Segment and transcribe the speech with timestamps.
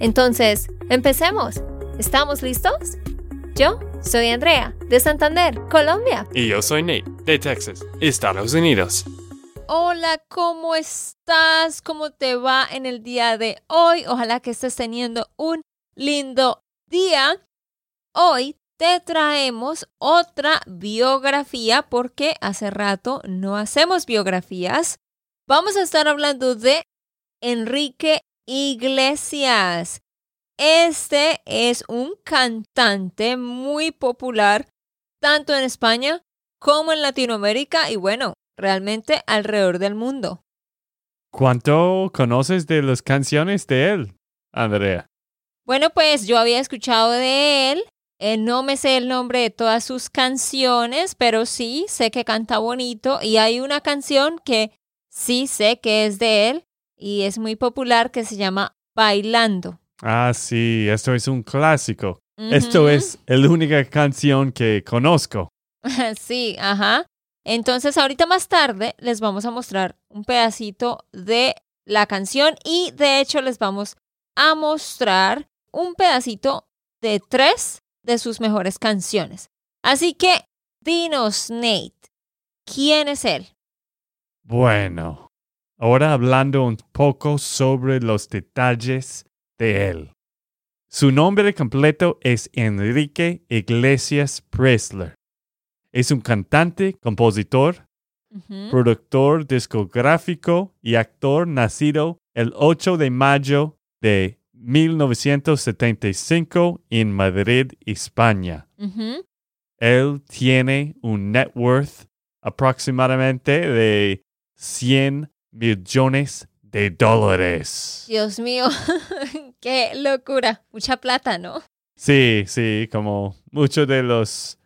[0.00, 1.62] Entonces, empecemos.
[1.98, 2.98] ¿Estamos listos?
[3.54, 6.26] Yo soy Andrea, de Santander, Colombia.
[6.34, 9.04] Y yo soy Nate, de Texas, Estados Unidos.
[9.68, 11.80] Hola, ¿cómo estás?
[11.80, 14.04] ¿Cómo te va en el día de hoy?
[14.06, 15.62] Ojalá que estés teniendo un
[15.94, 17.46] lindo día.
[18.12, 24.98] Hoy te traemos otra biografía porque hace rato no hacemos biografías.
[25.46, 26.84] Vamos a estar hablando de
[27.40, 30.00] Enrique Iglesias.
[30.56, 34.68] Este es un cantante muy popular
[35.20, 36.22] tanto en España
[36.60, 40.42] como en Latinoamérica y bueno, realmente alrededor del mundo.
[41.30, 44.14] ¿Cuánto conoces de las canciones de él,
[44.52, 45.06] Andrea?
[45.66, 47.84] Bueno, pues yo había escuchado de él
[48.20, 52.58] eh, no me sé el nombre de todas sus canciones, pero sí sé que canta
[52.58, 54.72] bonito y hay una canción que
[55.10, 56.64] sí sé que es de él
[57.04, 59.78] y es muy popular que se llama Bailando.
[60.00, 62.18] Ah, sí, esto es un clásico.
[62.38, 65.50] Esto es la única canción que conozco.
[66.18, 67.04] sí, ajá.
[67.44, 73.20] Entonces ahorita más tarde les vamos a mostrar un pedacito de la canción y de
[73.20, 73.98] hecho les vamos
[74.34, 76.66] a mostrar un pedacito
[77.02, 79.50] de tres de sus mejores canciones.
[79.82, 80.46] Así que,
[80.80, 81.92] dinos, Nate,
[82.64, 83.46] ¿quién es él?
[84.42, 85.23] Bueno,
[85.84, 89.26] ahora hablando un poco sobre los detalles
[89.58, 90.12] de él.
[90.88, 95.14] Su nombre completo es Enrique Iglesias Presler.
[95.92, 97.84] Es un cantante, compositor,
[98.70, 108.68] productor discográfico y actor nacido el 8 de mayo de 1975 en Madrid, España.
[109.76, 112.08] Él tiene un net worth
[112.40, 114.22] aproximadamente de
[114.54, 118.04] 100 millones de dólares.
[118.08, 118.66] Dios mío,
[119.60, 120.64] qué locura.
[120.72, 121.62] Mucha plata, ¿no?
[121.96, 124.58] Sí, sí, como muchos de los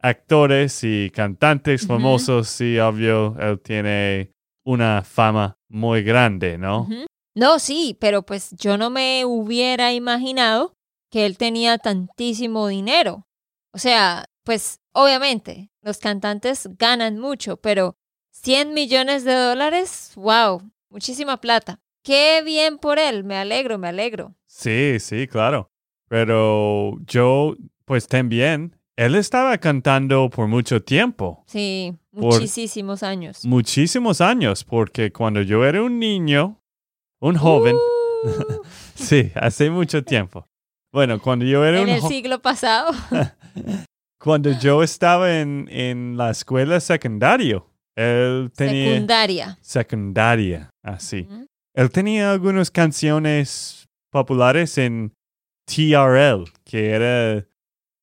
[0.00, 4.32] actores y cantantes famosos, sí, obvio, él tiene
[4.64, 6.88] una fama muy grande, ¿no?
[7.34, 10.74] No, sí, pero pues yo no me hubiera imaginado
[11.10, 13.26] que él tenía tantísimo dinero.
[13.72, 17.96] O sea, pues obviamente los cantantes ganan mucho, pero
[18.42, 21.80] 100 millones de dólares, wow, muchísima plata.
[22.04, 24.34] Qué bien por él, me alegro, me alegro.
[24.46, 25.70] Sí, sí, claro.
[26.08, 31.42] Pero yo, pues también, él estaba cantando por mucho tiempo.
[31.46, 33.44] Sí, muchísimos años.
[33.44, 36.62] Muchísimos años, porque cuando yo era un niño,
[37.18, 37.74] un joven.
[37.74, 38.62] Uh.
[38.94, 40.46] sí, hace mucho tiempo.
[40.92, 42.92] Bueno, cuando yo era en un el siglo pasado.
[44.18, 47.62] cuando yo estaba en, en la escuela secundaria,
[47.98, 48.92] él tenía...
[48.92, 49.58] Secundaria.
[49.60, 51.26] Secundaria, así.
[51.74, 55.12] Él tenía algunas canciones populares en
[55.66, 57.44] TRL, que era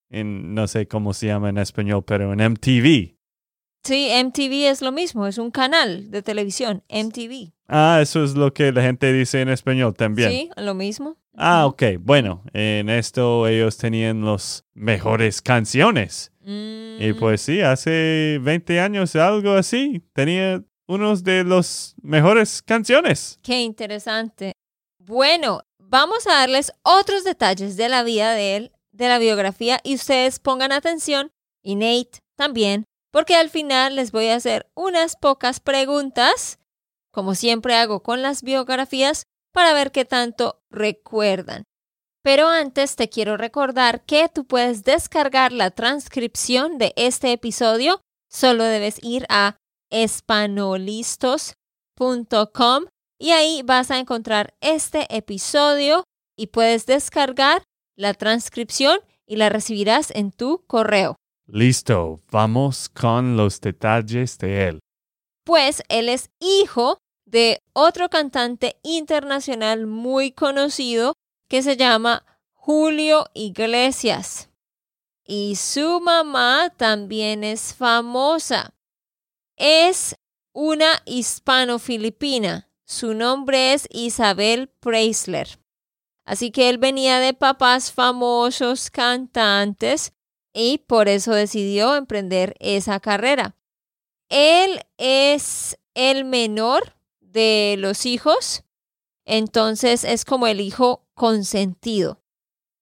[0.09, 3.15] en, no sé cómo se llama en español, pero en MTV.
[3.85, 7.53] Sí, MTV es lo mismo, es un canal de televisión, MTV.
[7.67, 10.29] Ah, eso es lo que la gente dice en español también.
[10.29, 11.17] Sí, lo mismo.
[11.37, 11.83] Ah, ok.
[11.99, 16.31] Bueno, en esto ellos tenían las mejores canciones.
[16.47, 23.39] Y Mm, pues sí, hace 20 años, algo así, tenía unos de los mejores canciones.
[23.41, 24.53] Qué interesante.
[24.99, 29.95] Bueno, vamos a darles otros detalles de la vida de él, de la biografía, y
[29.95, 31.31] ustedes pongan atención,
[31.63, 36.59] y Nate también, porque al final les voy a hacer unas pocas preguntas,
[37.11, 41.63] como siempre hago con las biografías, para ver qué tanto recuerdan.
[42.25, 48.01] Pero antes te quiero recordar que tú puedes descargar la transcripción de este episodio.
[48.31, 49.57] Solo debes ir a
[49.91, 52.85] espanolistos.com
[53.19, 56.03] y ahí vas a encontrar este episodio
[56.35, 57.61] y puedes descargar
[57.95, 61.17] la transcripción y la recibirás en tu correo.
[61.45, 64.79] Listo, vamos con los detalles de él.
[65.45, 71.13] Pues él es hijo de otro cantante internacional muy conocido
[71.47, 74.49] que se llama Julio Iglesias.
[75.23, 78.73] Y su mamá también es famosa.
[79.55, 80.15] Es
[80.53, 82.69] una hispano-filipina.
[82.85, 85.59] Su nombre es Isabel Preisler.
[86.25, 90.13] Así que él venía de papás famosos cantantes
[90.53, 93.55] y por eso decidió emprender esa carrera.
[94.29, 98.63] Él es el menor de los hijos,
[99.25, 102.21] entonces es como el hijo consentido.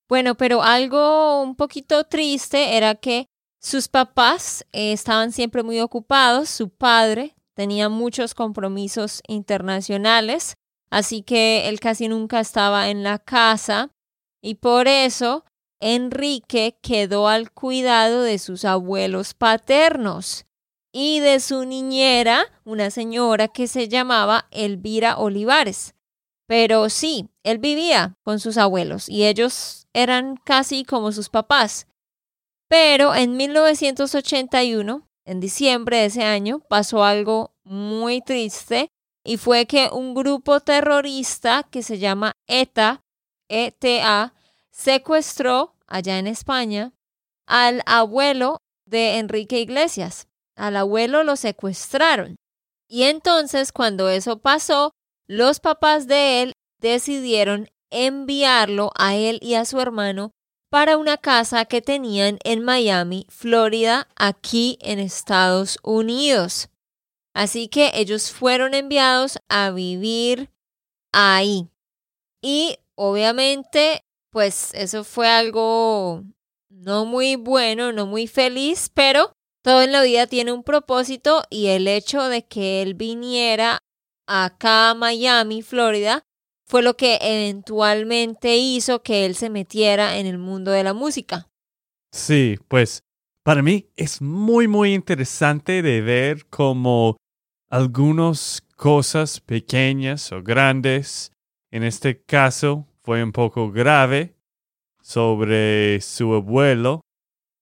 [0.10, 3.28] Bueno, pero algo un poquito triste era que
[3.62, 10.56] sus papás eh, estaban siempre muy ocupados, su padre tenía muchos compromisos internacionales,
[10.90, 13.92] así que él casi nunca estaba en la casa
[14.42, 15.46] y por eso
[15.80, 20.46] Enrique quedó al cuidado de sus abuelos paternos
[20.92, 25.96] y de su niñera, una señora que se llamaba Elvira Olivares.
[26.48, 31.88] Pero sí, él vivía con sus abuelos y ellos eran casi como sus papás.
[32.68, 38.90] Pero en 1981, en diciembre de ese año, pasó algo muy triste
[39.24, 43.02] y fue que un grupo terrorista que se llama ETA,
[43.48, 44.34] ETA,
[44.72, 46.94] secuestró allá en España
[47.46, 50.28] al abuelo de Enrique Iglesias.
[50.56, 52.36] Al abuelo lo secuestraron.
[52.88, 54.92] Y entonces cuando eso pasó,
[55.28, 60.32] los papás de él decidieron enviarlo a él y a su hermano
[60.70, 66.70] para una casa que tenían en Miami, Florida, aquí en Estados Unidos.
[67.36, 70.50] Así que ellos fueron enviados a vivir
[71.12, 71.70] ahí.
[72.42, 76.24] Y obviamente, pues eso fue algo
[76.70, 81.68] no muy bueno, no muy feliz, pero todo en la vida tiene un propósito y
[81.68, 83.84] el hecho de que él viniera
[84.28, 86.24] acá a Miami, Florida,
[86.66, 91.50] fue lo que eventualmente hizo que él se metiera en el mundo de la música.
[92.12, 93.04] Sí, pues
[93.44, 97.18] para mí es muy, muy interesante de ver cómo
[97.70, 101.32] algunas cosas pequeñas o grandes,
[101.72, 104.36] en este caso fue un poco grave,
[105.04, 107.02] sobre su abuelo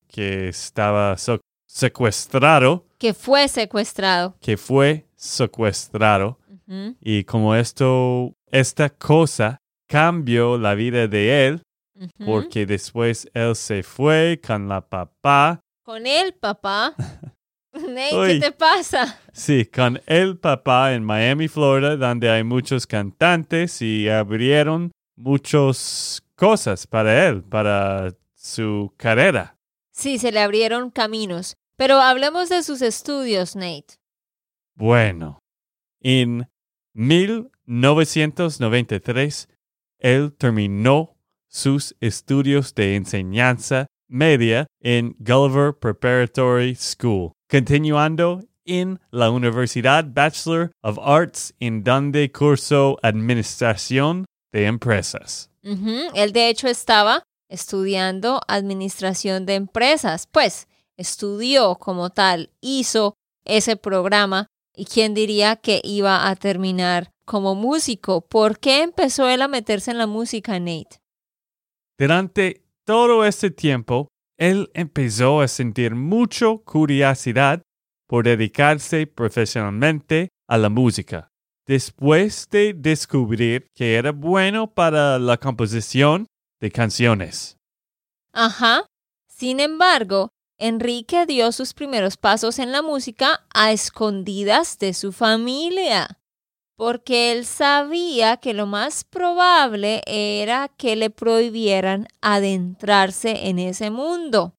[0.07, 1.17] que estaba
[1.65, 2.85] secuestrado.
[2.99, 4.37] Que fue secuestrado.
[4.39, 6.37] Que fue secuestrado.
[7.01, 9.57] Y como esto, esta cosa
[9.87, 11.61] cambió la vida de él,
[12.25, 15.59] porque después él se fue con la papá.
[15.83, 16.95] Con el papá.
[17.73, 19.19] ¿qué te pasa?
[19.33, 26.87] Sí, con el papá en Miami, Florida, donde hay muchos cantantes y abrieron muchas cosas
[26.87, 29.55] para él, para su carrera.
[29.91, 31.55] Sí, se le abrieron caminos.
[31.77, 33.95] Pero hablemos de sus estudios, Nate.
[34.75, 35.39] Bueno,
[36.01, 36.47] en
[36.93, 39.49] 1993,
[39.99, 41.17] él terminó
[41.47, 50.99] sus estudios de enseñanza media en Gulliver Preparatory School, continuando en la Universidad Bachelor of
[50.99, 55.49] Arts en donde cursó Administración de Empresas.
[55.63, 60.67] Él de hecho estaba estudiando Administración de Empresas, pues
[60.97, 63.15] estudió como tal, hizo
[63.45, 68.21] ese programa y quién diría que iba a terminar como músico.
[68.27, 71.01] ¿Por qué empezó él a meterse en la música, Nate?
[71.97, 74.07] Durante todo este tiempo,
[74.37, 77.61] él empezó a sentir mucha curiosidad
[78.07, 81.29] por dedicarse profesionalmente a la música.
[81.67, 86.25] Después de descubrir que era bueno para la composición
[86.59, 87.57] de canciones.
[88.33, 88.85] Ajá.
[89.27, 96.19] Sin embargo, Enrique dio sus primeros pasos en la música a escondidas de su familia,
[96.77, 104.53] porque él sabía que lo más probable era que le prohibieran adentrarse en ese mundo.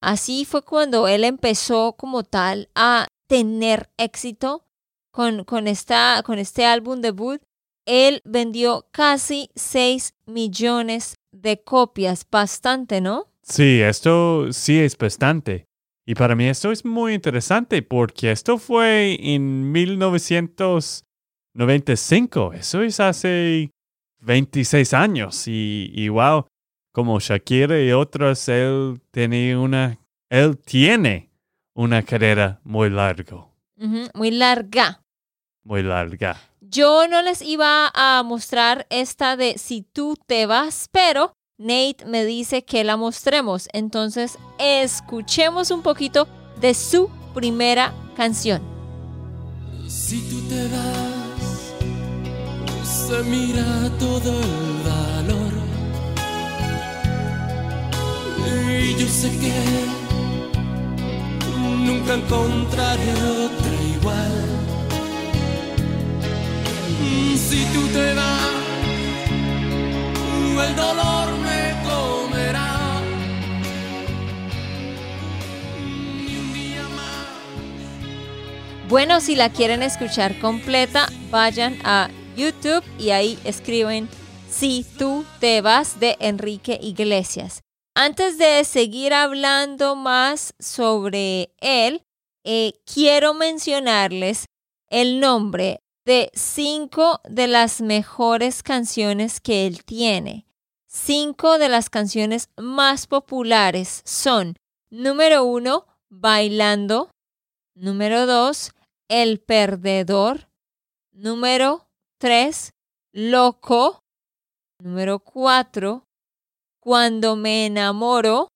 [0.00, 4.64] Así fue cuando él empezó como tal a tener éxito
[5.10, 7.42] con, con, esta, con este álbum debut.
[7.86, 13.26] Él vendió casi 6 millones de copias, bastante, ¿no?
[13.42, 15.66] Sí, esto sí es bastante.
[16.06, 22.52] Y para mí esto es muy interesante porque esto fue en 1995.
[22.54, 23.70] Eso es hace
[24.20, 25.46] 26 años.
[25.46, 26.46] Y, y wow,
[26.92, 29.98] como Shakira y otros, él tenía una,
[30.30, 31.30] él tiene
[31.74, 33.46] una carrera muy larga.
[34.14, 35.02] muy larga.
[35.68, 36.40] Muy larga.
[36.62, 42.24] Yo no les iba a mostrar esta de si tú te vas, pero Nate me
[42.24, 43.68] dice que la mostremos.
[43.74, 46.26] Entonces, escuchemos un poquito
[46.58, 48.62] de su primera canción.
[49.86, 51.74] Si tú te vas,
[52.88, 55.52] se mira todo el valor
[58.80, 59.52] Y yo sé que
[61.84, 64.67] nunca encontraré otra igual.
[66.98, 68.40] Si tú te vas,
[70.66, 72.78] el dolor me comerá.
[78.88, 84.08] Bueno, si la quieren escuchar completa, vayan a YouTube y ahí escriben
[84.50, 87.60] Si tú te vas de Enrique Iglesias.
[87.94, 92.02] Antes de seguir hablando más sobre él,
[92.44, 94.46] eh, quiero mencionarles
[94.88, 100.46] el nombre de cinco de las mejores canciones que él tiene.
[100.86, 104.56] Cinco de las canciones más populares son,
[104.88, 107.10] número uno, Bailando,
[107.74, 108.72] número dos,
[109.10, 110.48] El Perdedor,
[111.12, 111.86] número
[112.16, 112.72] tres,
[113.12, 114.00] Loco,
[114.80, 116.04] número cuatro,
[116.80, 118.48] Cuando me enamoro,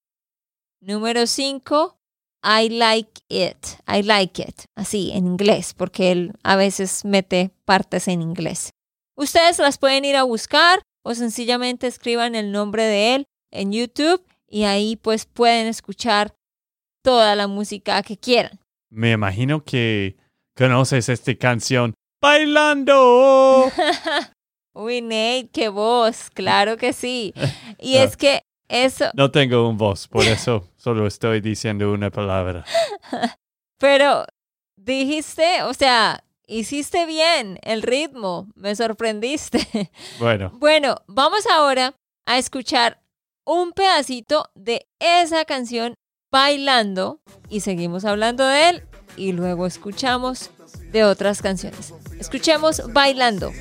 [0.81, 1.99] número cinco,
[2.43, 3.57] I like it,
[3.87, 8.71] I like it, así en inglés, porque él a veces mete partes en inglés.
[9.15, 14.23] Ustedes las pueden ir a buscar o sencillamente escriban el nombre de él en YouTube
[14.47, 16.35] y ahí pues pueden escuchar
[17.01, 18.59] toda la música que quieran.
[18.89, 20.17] Me imagino que
[20.55, 21.93] conoces esta canción.
[22.21, 23.71] Bailando.
[24.73, 27.33] Uy, Nate, qué voz, claro que sí.
[27.79, 32.65] Y es que eso, No tengo un voz, por eso solo estoy diciendo una palabra.
[33.77, 34.25] pero
[34.75, 39.91] dijiste, o sea, hiciste bien el ritmo, me sorprendiste.
[40.19, 41.93] Bueno, Bueno, vamos ahora
[42.25, 43.01] a escuchar
[43.45, 45.95] un pedacito de esa canción
[46.31, 48.83] bailando y seguimos hablando de él
[49.17, 50.49] y luego escuchamos
[50.91, 51.93] de otras canciones.
[52.19, 53.51] Escuchemos bailando.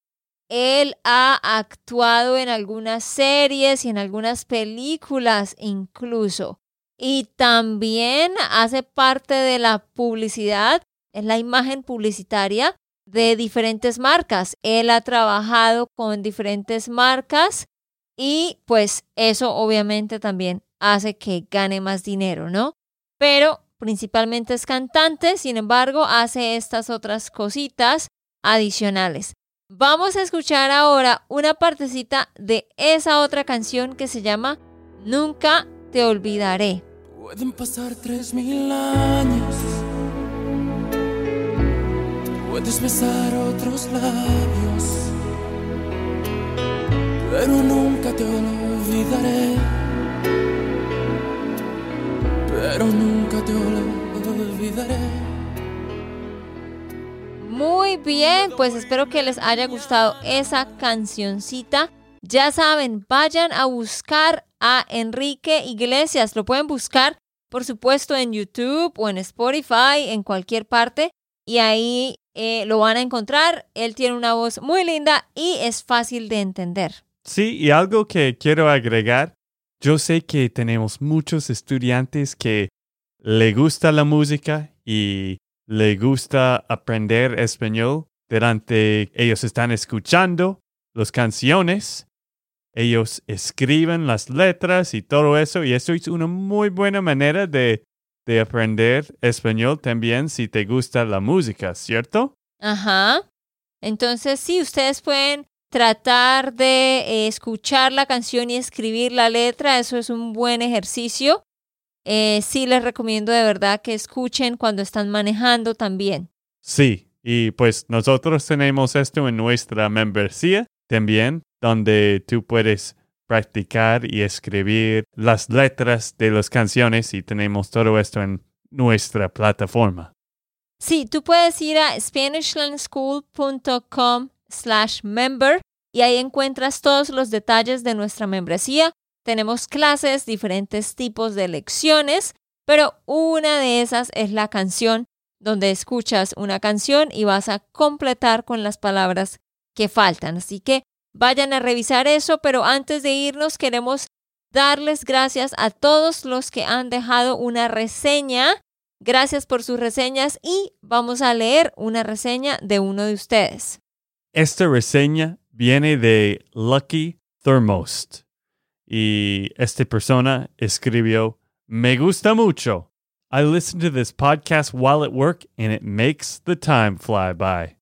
[0.50, 6.60] Él ha actuado en algunas series y en algunas películas incluso.
[6.98, 14.58] Y también hace parte de la publicidad, es la imagen publicitaria de diferentes marcas.
[14.62, 17.66] Él ha trabajado con diferentes marcas
[18.18, 22.74] y pues eso obviamente también hace que gane más dinero, ¿no?
[23.18, 28.08] Pero principalmente es cantante, sin embargo, hace estas otras cositas
[28.44, 29.34] adicionales.
[29.70, 34.60] Vamos a escuchar ahora una partecita de esa otra canción que se llama
[35.04, 36.84] Nunca te olvidaré.
[37.20, 39.56] Pueden pasar tres mil años.
[42.52, 44.84] Puedes besar otros labios.
[47.32, 49.85] Pero nunca te olvidaré.
[52.78, 54.98] Pero nunca te olvidaré.
[57.48, 61.90] Muy bien, pues espero que les haya gustado esa cancioncita.
[62.22, 66.36] Ya saben, vayan a buscar a Enrique Iglesias.
[66.36, 67.18] Lo pueden buscar,
[67.50, 71.12] por supuesto, en YouTube o en Spotify, en cualquier parte.
[71.46, 73.70] Y ahí eh, lo van a encontrar.
[73.74, 77.06] Él tiene una voz muy linda y es fácil de entender.
[77.24, 79.35] Sí, y algo que quiero agregar,
[79.86, 82.70] yo sé que tenemos muchos estudiantes que
[83.20, 90.60] le gusta la música y le gusta aprender español durante ellos están escuchando
[90.96, 92.08] las canciones,
[92.74, 97.84] ellos escriben las letras y todo eso, y eso es una muy buena manera de,
[98.26, 102.34] de aprender español también si te gusta la música, ¿cierto?
[102.60, 103.22] Ajá.
[103.82, 109.80] Entonces, sí, ustedes pueden tratar de eh, escuchar la canción y escribir la letra.
[109.80, 111.44] Eso es un buen ejercicio.
[112.06, 116.30] Eh, sí, les recomiendo de verdad que escuchen cuando están manejando también.
[116.62, 122.96] Sí, y pues nosotros tenemos esto en nuestra membresía también, donde tú puedes
[123.28, 130.14] practicar y escribir las letras de las canciones y tenemos todo esto en nuestra plataforma.
[130.80, 135.62] Sí, tú puedes ir a SpanishLandSchool.com slash member
[135.94, 138.92] y ahí encuentras todos los detalles de nuestra membresía.
[139.24, 142.34] Tenemos clases, diferentes tipos de lecciones,
[142.66, 145.06] pero una de esas es la canción,
[145.40, 149.38] donde escuchas una canción y vas a completar con las palabras
[149.74, 150.38] que faltan.
[150.38, 154.08] Así que vayan a revisar eso, pero antes de irnos queremos
[154.52, 158.62] darles gracias a todos los que han dejado una reseña.
[159.00, 163.80] Gracias por sus reseñas y vamos a leer una reseña de uno de ustedes.
[164.36, 168.24] Esta reseña viene de Lucky Thermost
[168.86, 172.92] y esta persona escribió, me gusta mucho.
[173.32, 177.78] I listen to this podcast while at work and it makes the time fly by.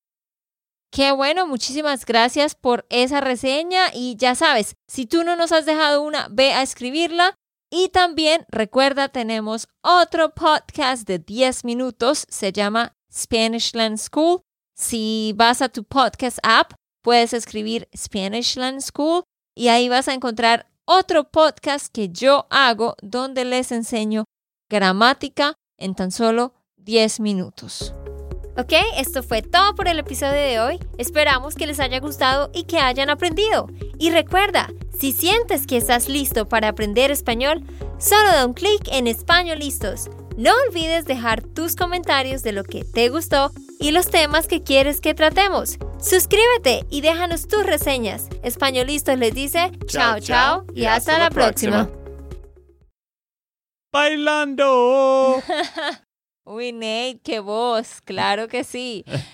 [0.91, 5.65] Qué bueno, muchísimas gracias por esa reseña y ya sabes, si tú no nos has
[5.65, 7.33] dejado una, ve a escribirla.
[7.71, 14.43] Y también recuerda, tenemos otro podcast de 10 minutos, se llama Spanishland School.
[14.75, 19.23] Si vas a tu podcast app, puedes escribir Spanishland School
[19.55, 24.25] y ahí vas a encontrar otro podcast que yo hago donde les enseño
[24.69, 27.93] gramática en tan solo 10 minutos.
[28.57, 30.79] Ok, esto fue todo por el episodio de hoy.
[30.97, 33.67] Esperamos que les haya gustado y que hayan aprendido.
[33.99, 37.63] Y recuerda, si sientes que estás listo para aprender español,
[37.99, 40.09] solo da un clic en Español Listos.
[40.35, 44.99] No olvides dejar tus comentarios de lo que te gustó y los temas que quieres
[44.99, 45.77] que tratemos.
[46.01, 48.29] Suscríbete y déjanos tus reseñas.
[48.41, 51.87] Españolistos les dice chao chao y hasta la próxima.
[53.91, 55.39] Bailando.
[56.45, 59.05] Uy, Nate, qué voz, claro que sí.